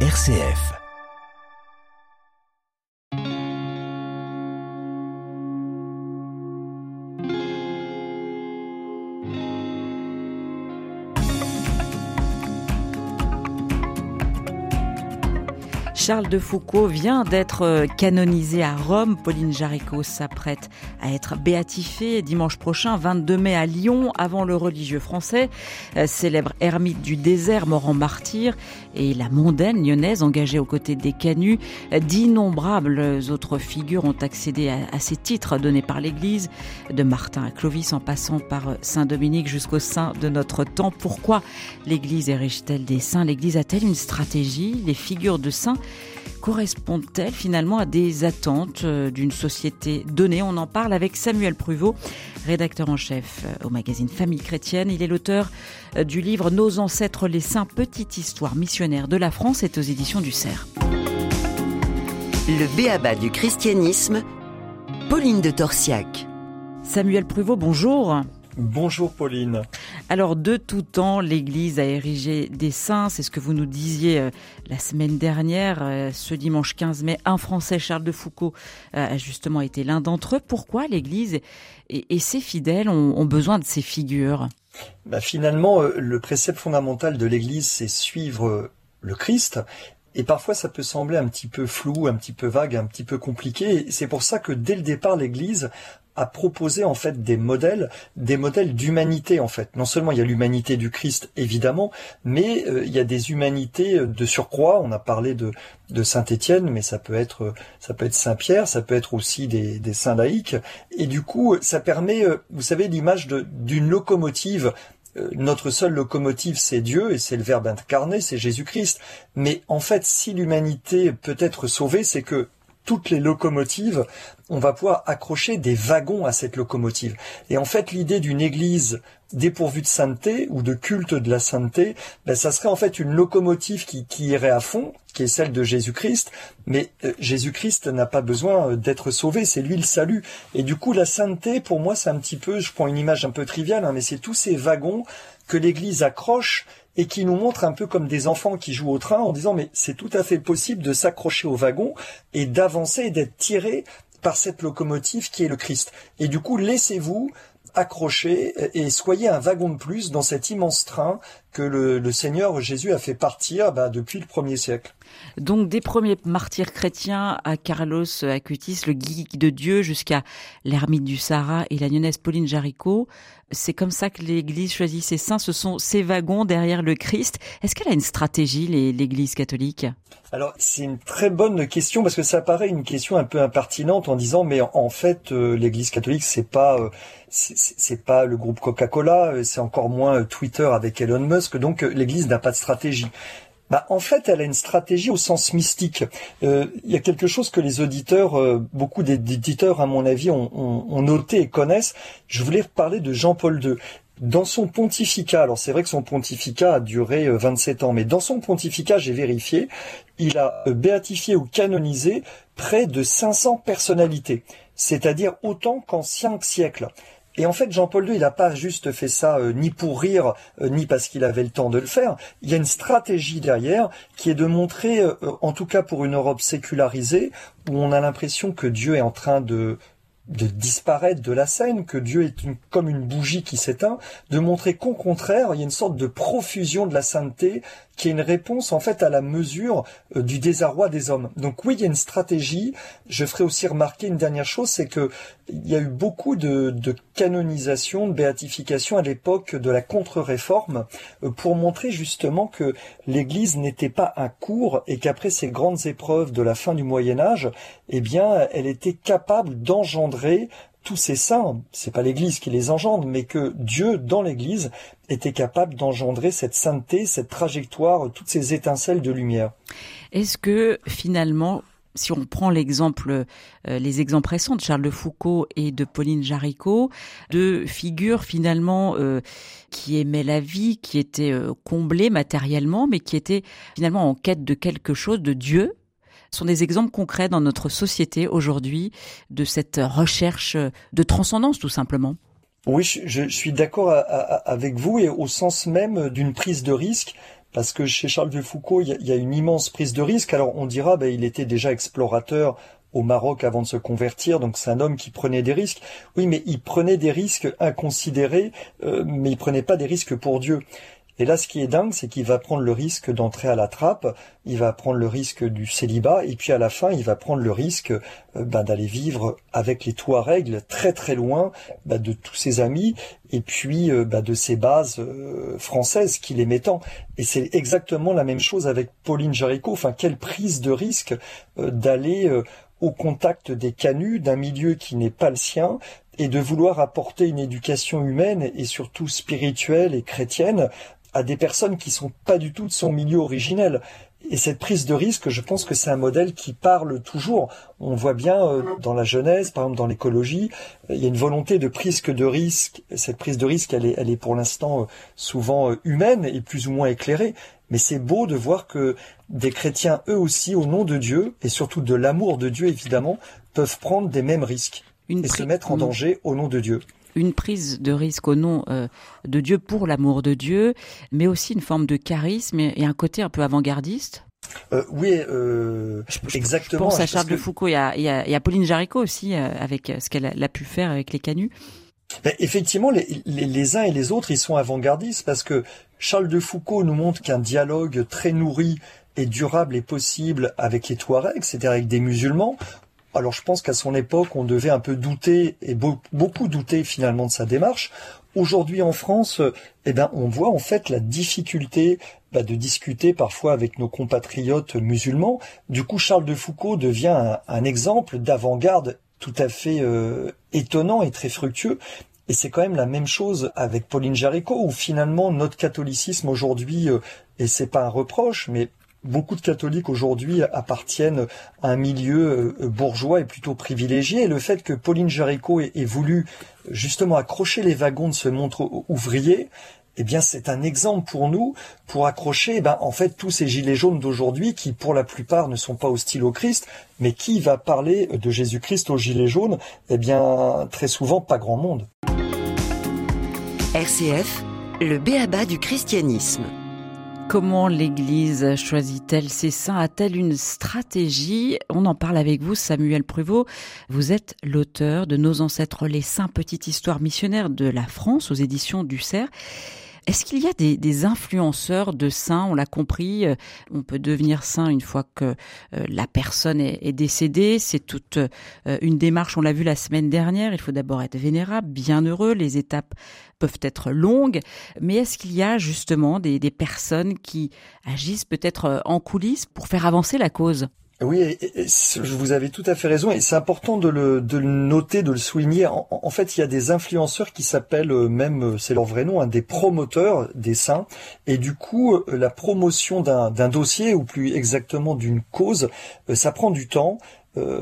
[0.00, 0.85] RCF.
[16.06, 19.16] Charles de Foucault vient d'être euh, canonisé à Rome.
[19.16, 20.70] Pauline Jaricot s'apprête
[21.02, 25.50] à être béatifiée dimanche prochain, 22 mai à Lyon, avant le religieux français,
[25.96, 28.56] euh, célèbre ermite du désert, mort en martyr,
[28.94, 31.58] et la mondaine lyonnaise engagée aux côtés des canuts.
[31.90, 36.50] D'innombrables autres figures ont accédé à, ces titres donnés par l'Église,
[36.88, 40.92] de Martin à Clovis en passant par euh, Saint Dominique jusqu'au sein de notre temps.
[40.96, 41.42] Pourquoi
[41.84, 43.24] l'Église érige-t-elle des saints?
[43.24, 44.80] L'Église a-t-elle une stratégie?
[44.86, 45.74] Les figures de saints
[46.46, 50.42] correspondent-elles finalement à des attentes euh, d'une société donnée?
[50.42, 51.96] On en parle avec Samuel Pruvot,
[52.46, 54.88] rédacteur en chef euh, au magazine Famille chrétienne.
[54.88, 55.50] Il est l'auteur
[55.96, 59.82] euh, du livre Nos ancêtres les saints, petite histoire missionnaire de la France, est aux
[59.82, 60.68] éditions du Cerf.
[62.48, 64.22] Le béaba du christianisme,
[65.10, 66.28] Pauline de Torsiac.
[66.84, 68.20] Samuel Pruvot, bonjour.
[68.56, 69.62] Bonjour Pauline.
[70.08, 74.18] Alors de tout temps, l'Église a érigé des saints, c'est ce que vous nous disiez
[74.18, 74.30] euh,
[74.68, 78.54] la semaine dernière, euh, ce dimanche 15 mai, un Français, Charles de Foucault,
[78.94, 80.40] euh, a justement été l'un d'entre eux.
[80.40, 81.40] Pourquoi l'Église
[81.90, 84.48] et, ses fidèles ont, besoin de ces figures?
[85.04, 88.70] Bah Finalement, le précepte fondamental de l'Église, c'est suivre
[89.02, 89.60] le Christ
[90.18, 93.04] et parfois, ça peut sembler un petit peu flou, un petit peu vague, un petit
[93.04, 93.84] peu compliqué.
[93.90, 95.70] C'est pour ça que dès le départ, l'Église
[96.16, 99.74] a proposé en fait des modèles, des modèles d'humanité en fait.
[99.76, 101.90] Non seulement il y a l'humanité du Christ évidemment,
[102.24, 104.80] mais euh, il y a des humanités de surcroît.
[104.82, 105.50] On a parlé de,
[105.90, 109.14] de Saint Étienne, mais ça peut être ça peut être Saint Pierre, ça peut être
[109.14, 110.56] aussi des, des saints laïcs.
[110.98, 114.72] Et du coup, ça permet, euh, vous savez, l'image d'une locomotive
[115.16, 119.00] euh, notre seule locomotive, c'est Dieu et c'est le Verbe incarné, c'est Jésus-Christ.
[119.34, 122.48] Mais en fait, si l'humanité peut être sauvée, c'est que
[122.86, 124.06] toutes les locomotives,
[124.48, 127.16] on va pouvoir accrocher des wagons à cette locomotive.
[127.50, 129.02] Et en fait, l'idée d'une église
[129.32, 133.12] dépourvue de sainteté ou de culte de la sainteté, ben, ça serait en fait une
[133.12, 136.30] locomotive qui, irait à fond, qui est celle de Jésus-Christ.
[136.66, 140.22] Mais euh, Jésus-Christ n'a pas besoin euh, d'être sauvé, c'est lui le salut.
[140.54, 143.24] Et du coup, la sainteté, pour moi, c'est un petit peu, je prends une image
[143.24, 145.02] un peu triviale, hein, mais c'est tous ces wagons
[145.48, 146.66] que l'Église accroche
[146.96, 149.54] et qui nous montre un peu comme des enfants qui jouent au train en disant
[149.54, 151.94] mais c'est tout à fait possible de s'accrocher au wagon
[152.32, 153.84] et d'avancer et d'être tiré
[154.22, 155.92] par cette locomotive qui est le Christ.
[156.18, 157.30] Et du coup, laissez-vous
[157.74, 161.20] accrocher et soyez un wagon de plus dans cet immense train
[161.56, 164.94] que le, Seigneur Jésus a fait partir bah, depuis le premier siècle.
[165.38, 170.22] Donc des premiers martyrs chrétiens à Carlos Acutis, le guide de Dieu, jusqu'à
[170.64, 173.08] l'ermite du Sahara et la lyonnaise Pauline Jaricot,
[173.52, 177.38] c'est comme ça que l'Église choisit ses saints, ce sont ces wagons derrière le Christ.
[177.62, 179.86] Est-ce qu'elle a une stratégie, l'Église catholique?
[180.32, 184.08] Alors c'est une très bonne question parce que ça paraît une question un peu impertinente
[184.08, 186.90] en disant mais en fait euh, l'Église catholique c'est pas euh,
[187.28, 192.28] c'est pas le groupe Coca-Cola, euh, c'est encore moins Twitter avec Elon Musk, donc l'Église
[192.28, 193.06] n'a pas de stratégie.
[193.70, 196.04] Bah, en fait, elle a une stratégie au sens mystique.
[196.42, 200.30] Euh, il y a quelque chose que les auditeurs, euh, beaucoup d'éditeurs, à mon avis,
[200.30, 201.94] ont, ont, noté et connaissent.
[202.28, 203.74] Je voulais parler de Jean-Paul II.
[204.20, 208.04] Dans son pontificat, alors c'est vrai que son pontificat a duré 27 euh, ans, mais
[208.04, 209.68] dans son pontificat, j'ai vérifié,
[210.18, 212.22] il a béatifié ou canonisé
[212.54, 214.42] près de 500 personnalités,
[214.74, 216.88] c'est-à-dire autant qu'en cinq siècles.
[217.36, 220.34] Et en fait, Jean-Paul II, il n'a pas juste fait ça euh, ni pour rire,
[220.60, 222.16] euh, ni parce qu'il avait le temps de le faire.
[222.42, 226.04] Il y a une stratégie derrière qui est de montrer, euh, en tout cas pour
[226.04, 227.32] une Europe sécularisée,
[227.70, 229.78] où on a l'impression que Dieu est en train de
[230.28, 232.34] de disparaître de la scène, que Dieu est
[232.70, 233.98] comme une bougie qui s'éteint,
[234.30, 237.62] de montrer qu'au contraire, il y a une sorte de profusion de la sainteté
[237.96, 239.84] qui est une réponse en fait à la mesure
[240.14, 241.30] euh, du désarroi des hommes.
[241.36, 242.74] Donc oui, il y a une stratégie.
[243.08, 245.10] Je ferai aussi remarquer une dernière chose, c'est que
[245.48, 246.74] il y a eu beaucoup de,
[247.14, 250.86] canonisation, de béatification à l'époque de la contre-réforme
[251.22, 252.74] euh, pour montrer justement que
[253.06, 257.18] l'Église n'était pas un cours et qu'après ces grandes épreuves de la fin du Moyen
[257.20, 257.50] Âge,
[257.88, 260.48] eh bien, elle était capable d'engendrer
[260.86, 264.70] tous ces saints, c'est pas l'Église qui les engendre, mais que Dieu, dans l'Église,
[265.08, 269.50] était capable d'engendrer cette sainteté, cette trajectoire, toutes ces étincelles de lumière.
[270.12, 271.62] Est-ce que finalement,
[271.96, 276.22] si on prend l'exemple, euh, les exemples récents de Charles de Foucault et de Pauline
[276.22, 276.90] Jaricot,
[277.30, 279.20] deux figures finalement euh,
[279.70, 283.42] qui aimaient la vie, qui étaient euh, comblées matériellement, mais qui étaient
[283.74, 285.74] finalement en quête de quelque chose, de Dieu,
[286.30, 288.92] sont des exemples concrets dans notre société aujourd'hui
[289.30, 290.56] de cette recherche
[290.92, 292.16] de transcendance tout simplement.
[292.66, 293.94] Oui, je, suis d'accord
[294.44, 297.14] avec vous et au sens même d'une prise de risque
[297.52, 300.34] parce que chez Charles de Foucault, il y, a, une immense prise de risque.
[300.34, 302.58] Alors on dira, ben, il était déjà explorateur
[302.92, 305.80] au Maroc avant de se convertir, donc c'est un homme qui prenait des risques.
[306.16, 308.52] Oui, mais il prenait des risques inconsidérés,
[308.84, 310.60] euh, mais il prenait pas des risques pour Dieu.
[311.18, 313.68] Et là, ce qui est dingue, c'est qu'il va prendre le risque d'entrer à la
[313.68, 317.16] trappe, il va prendre le risque du célibat, et puis à la fin, il va
[317.16, 318.00] prendre le risque euh,
[318.34, 321.52] ben, d'aller vivre avec les Touaregs très très loin
[321.86, 322.94] ben, de tous ses amis,
[323.32, 326.80] et puis euh, ben, de ses bases euh, françaises qu'il aimait tant.
[327.16, 329.72] Et c'est exactement la même chose avec Pauline Jaricot.
[329.72, 331.14] Enfin, quelle prise de risque
[331.56, 332.30] d'aller
[332.82, 335.78] au contact des canuts, d'un milieu qui n'est pas le sien,
[336.18, 340.70] et de vouloir apporter une éducation humaine et surtout spirituelle et chrétienne
[341.14, 343.80] à des personnes qui sont pas du tout de son milieu originel.
[344.30, 347.48] Et cette prise de risque, je pense que c'est un modèle qui parle toujours.
[347.78, 350.50] On voit bien euh, dans la Genèse, par exemple dans l'écologie,
[350.88, 352.82] il y a une volonté de prise de risque.
[352.94, 356.40] Cette prise de risque, elle est, elle est pour l'instant euh, souvent euh, humaine et
[356.40, 357.34] plus ou moins éclairée.
[357.70, 358.96] Mais c'est beau de voir que
[359.28, 363.18] des chrétiens, eux aussi, au nom de Dieu, et surtout de l'amour de Dieu évidemment,
[363.54, 366.80] peuvent prendre des mêmes risques et se mettre en danger au nom de Dieu
[367.16, 368.86] une prise de risque au nom euh,
[369.26, 370.74] de Dieu pour l'amour de Dieu,
[371.10, 374.24] mais aussi une forme de charisme et, un côté un peu avant-gardiste.
[374.72, 376.02] Euh, oui, euh,
[376.34, 376.84] exactement.
[376.84, 379.34] Je pense à Charles de Foucault, il y a, il y a, Pauline Jaricot aussi,
[379.34, 381.50] avec ce qu'elle a, pu faire avec les canuts.
[382.22, 385.64] Ben, effectivement, les, les, uns et les autres, ils sont avant-gardistes parce que
[385.98, 388.78] Charles de Foucault nous montre qu'un dialogue très nourri
[389.16, 392.56] et durable est possible avec les Touaregs, c'est-à-dire avec des musulmans.
[393.16, 397.26] Alors je pense qu'à son époque, on devait un peu douter et beaucoup douter finalement
[397.26, 397.90] de sa démarche.
[398.34, 399.40] Aujourd'hui en France,
[399.86, 401.98] eh ben, on voit en fait la difficulté
[402.32, 405.40] bah, de discuter parfois avec nos compatriotes musulmans.
[405.70, 411.10] Du coup, Charles de Foucault devient un, exemple d'avant-garde tout à fait euh, étonnant et
[411.10, 411.78] très fructueux.
[412.28, 416.90] Et c'est quand même la même chose avec Pauline Jaricot, où finalement notre catholicisme aujourd'hui,
[416.90, 416.98] euh,
[417.38, 418.68] et c'est pas un reproche, mais
[419.06, 421.26] beaucoup de catholiques aujourd'hui appartiennent
[421.62, 424.24] à un milieu euh, bourgeois et plutôt privilégié.
[424.24, 426.26] Et le fait que Pauline Jaricot ait, voulu
[426.70, 429.48] justement accrocher les wagons de ce montre ouvrier,
[429.98, 431.54] eh bien, c'est un exemple pour nous
[431.86, 435.56] pour accrocher, ben, en fait, tous ces gilets jaunes d'aujourd'hui qui, pour la plupart, ne
[435.56, 436.66] sont pas hostiles au Christ,
[437.00, 439.58] mais qui va parler de Jésus-Christ aux gilets jaunes
[439.88, 441.86] Eh bien, très souvent, pas grand monde.
[443.74, 444.44] RCF,
[444.80, 446.44] le béaba du christianisme.
[447.28, 449.76] Comment l'Église choisit-elle ses saints?
[449.76, 451.58] A-t-elle une stratégie?
[451.68, 453.46] On en parle avec vous, Samuel Pruvot.
[453.88, 458.34] Vous êtes l'auteur de Nos ancêtres les saints, petite histoire missionnaire de la France aux
[458.34, 459.28] éditions du CERF.
[460.06, 463.34] Est-ce qu'il y a des, influenceurs de saints On l'a compris, euh,
[463.72, 465.24] on peut devenir saint une fois que
[465.74, 467.58] euh, la personne est, décédée.
[467.58, 468.28] C'est toute euh,
[468.82, 470.52] une démarche, on l'a vu la semaine dernière.
[470.52, 472.34] Il faut d'abord être vénérable, bien heureux.
[472.34, 472.94] Les étapes
[473.40, 474.38] peuvent être longues.
[474.80, 477.50] Mais est-ce qu'il y a justement des personnes qui
[477.84, 480.68] agissent peut-être en coulisses pour faire avancer la cause?
[481.02, 481.36] Oui,
[482.00, 485.12] vous avez tout à fait raison, et c'est important de le, de le noter, de
[485.12, 485.66] le souligner.
[485.66, 489.04] En, fait, il y a des influenceurs qui s'appellent euh, même, euh, c'est leur vrai
[489.04, 490.86] nom, hein, des promoteurs des saints,
[491.26, 495.68] et du coup, euh, la promotion d'un dossier, ou plus exactement d'une cause,
[496.14, 496.98] ça prend du temps,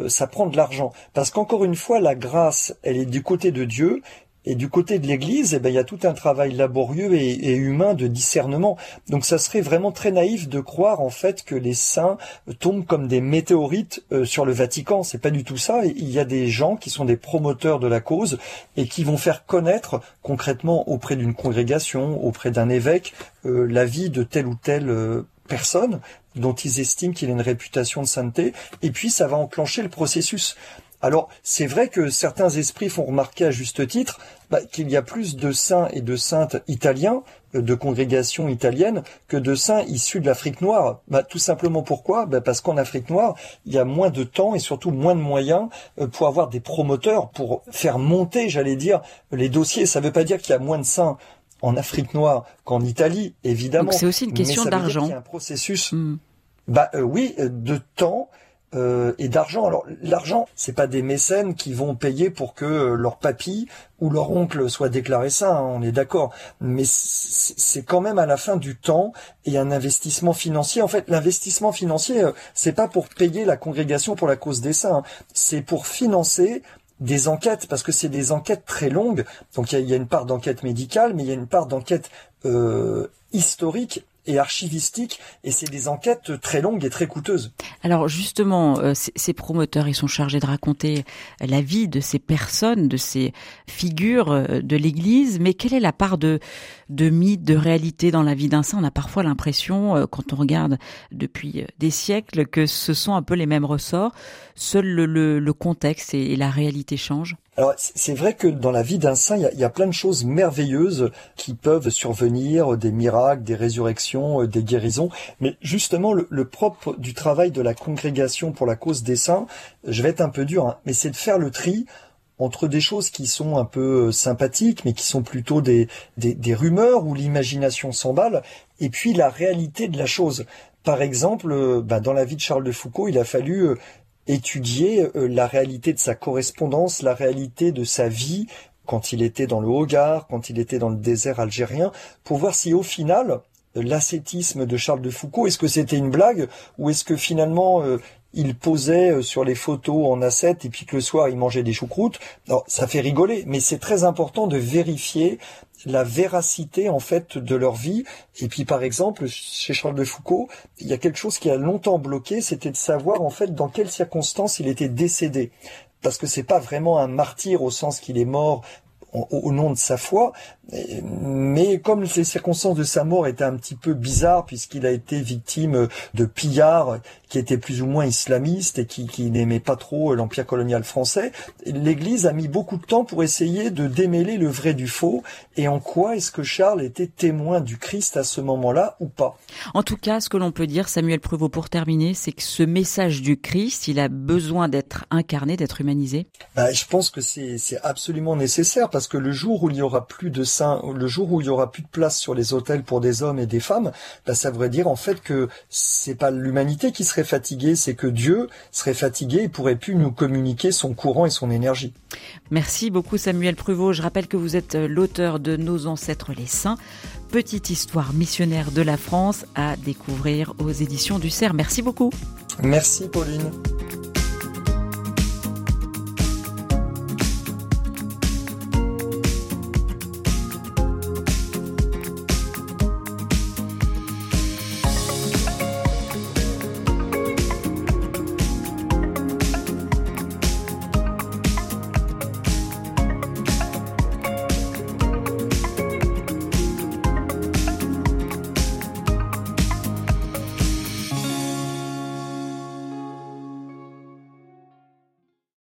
[0.07, 0.93] ça prend de l'argent.
[1.15, 4.03] Parce qu'encore une fois, la grâce, elle est du côté de Dieu,
[4.44, 7.55] et du côté de l'Église, eh ben, il y a tout un travail laborieux et,
[7.55, 8.76] humain de discernement.
[9.08, 12.19] Donc ça serait vraiment très naïf de croire en fait que les saints
[12.58, 15.03] tombent comme des météorites euh, sur le Vatican.
[15.03, 15.82] C'est pas du tout ça.
[15.84, 18.39] Il y a des gens qui sont des promoteurs de la cause
[18.77, 23.15] et qui vont faire connaître concrètement auprès d'une congrégation, auprès d'un évêque,
[23.46, 26.01] euh, la vie de telle ou telle euh, personne
[26.34, 29.89] dont ils estiment qu'il a une réputation de sainteté, et puis ça va enclencher le
[29.89, 30.56] processus.
[31.05, 34.19] Alors, c'est vrai que certains esprits font remarquer à juste titre
[34.51, 37.23] bah, qu'il y a plus de saints et de saintes italiens,
[37.55, 41.03] euh, de congrégations italiennes, que de saints issus de l'Afrique noire.
[41.08, 42.25] Bah, tout simplement pourquoi?
[42.25, 43.34] Bah, Parce qu'en Afrique noire,
[43.67, 45.69] il y a moins de temps et surtout moins de moyens
[46.01, 49.84] euh, pour avoir des promoteurs, pour faire monter, j'allais dire, les dossiers.
[49.84, 51.19] Ça ne veut pas dire qu'il y a moins de saints
[51.61, 53.93] en Afrique noire qu'en Italie, évidemment.
[53.93, 55.11] c'est aussi une question d'argent.
[55.11, 55.93] un processus.
[55.93, 56.17] Hmm.
[56.67, 58.31] Bah euh, oui, de temps
[58.75, 59.67] euh, et d'argent.
[59.67, 63.69] Alors l'argent, c'est pas des mécènes qui vont payer pour que euh, leur papy
[64.01, 66.33] ou leur oncle soit déclaré saint, hein, on est d'accord.
[66.61, 69.13] Mais c'est quand même à la fin du temps
[69.45, 70.83] et un investissement financier.
[70.83, 74.73] En fait, l'investissement financier, euh, c'est pas pour payer la congrégation pour la cause des
[74.73, 75.03] saints, hein.
[75.33, 76.63] c'est pour financer
[76.99, 79.25] des enquêtes, parce que c'est des enquêtes très longues.
[79.55, 82.11] Donc il y, a, une part d'enquête médicale, mais il y a une part d'enquête
[83.33, 87.53] historique et archivistique, et c'est des enquêtes très longues et très coûteuses.
[87.83, 91.05] Alors justement, euh, ces promoteurs, ils sont chargés de raconter
[91.41, 93.33] la vie de ces personnes, de ces
[93.67, 96.41] figures euh, de l'Église, mais quelle est la part de,
[96.89, 98.79] de mythe, de réalité dans la vie d'un saint?
[98.81, 100.79] On a parfois l'impression, euh, quand on regarde
[101.13, 104.13] depuis des siècles, que ce sont un peu les mêmes ressorts.
[104.55, 107.37] Seul le, le, contexte et, la réalité changent.
[107.56, 110.25] Alors c'est vrai que dans la vie d'un saint, il y, a, plein de choses
[110.25, 115.08] merveilleuses qui peuvent survenir, des miracles, des résurrections, des guérisons.
[115.41, 119.46] Mais justement, le, propre du travail de la congrégation pour la cause des saints,
[119.87, 121.87] je vais être un peu dur, hein, mais c'est de faire le tri
[122.39, 127.06] entre des choses qui sont un peu sympathiques, mais qui sont plutôt des, des, rumeurs
[127.06, 128.43] où l'imagination s'emballe,
[128.81, 130.44] et puis la réalité de la chose.
[130.82, 133.79] Par exemple, bah, dans la vie de Charles de Foucault, il a fallu euh,
[134.27, 138.47] étudier euh, la réalité de sa correspondance, la réalité de sa vie
[138.87, 141.91] quand il était dans le Hogar, quand il était dans le désert algérien,
[142.23, 143.41] pour voir si au final,
[143.75, 147.99] l'ascétisme de Charles de Foucault, est-ce que c'était une blague ou est-ce que finalement euh,
[148.34, 151.62] il posait euh, sur les photos en ascète et puis que le soir il mangeait
[151.62, 152.19] des choucroutes.
[152.67, 155.38] Ça fait rigoler, mais c'est très important de vérifier
[155.86, 158.05] la véracité en fait de leur vie.
[158.41, 160.48] Et puis par exemple, chez Charles de Foucault,
[160.79, 163.69] il y a quelque chose qui a longtemps bloqué, c'était de savoir en fait dans
[163.69, 165.50] quelles circonstances il était décédé
[166.05, 168.62] parce que c'est pas vraiment un martyr au sens qu'il est mort
[169.15, 170.33] au nom de sa foi,
[170.73, 175.21] mais comme les circonstances de sa mort étaient un petit peu bizarres, puisqu'il a été
[175.21, 180.15] victime de pillards qui étaient plus ou moins islamistes et qui, qui n'aimaient pas trop
[180.15, 181.33] l'empire colonial français,
[181.67, 185.23] l'Église a mis beaucoup de temps pour essayer de démêler le vrai du faux,
[185.56, 189.37] et en quoi est-ce que Charles était témoin du Christ à ce moment-là ou pas.
[189.75, 192.63] En tout cas, ce que l'on peut dire, Samuel Prevot, pour terminer, c'est que ce
[192.63, 196.27] message du Christ, il a besoin d'être incarné, d'être humanisé.
[196.56, 200.06] Bah, Je pense que c'est absolument nécessaire, parce que le jour où il n'y aura
[200.06, 202.82] plus de saints, le jour où il y aura plus de place sur les hôtels
[202.82, 203.93] pour des hommes et des femmes,
[204.27, 208.06] bah, ça voudrait dire en fait que c'est pas l'humanité qui serait fatiguée, c'est que
[208.06, 211.93] Dieu serait fatigué et pourrait plus nous communiquer son courant et son énergie.
[212.51, 213.93] Merci beaucoup Samuel Pruvot.
[213.93, 216.79] Je rappelle que vous êtes l'auteur de Nos ancêtres les saints,
[217.31, 221.53] petite histoire missionnaire de la France à découvrir aux éditions du CERF.
[221.53, 222.08] Merci beaucoup.
[222.63, 223.51] Merci Pauline.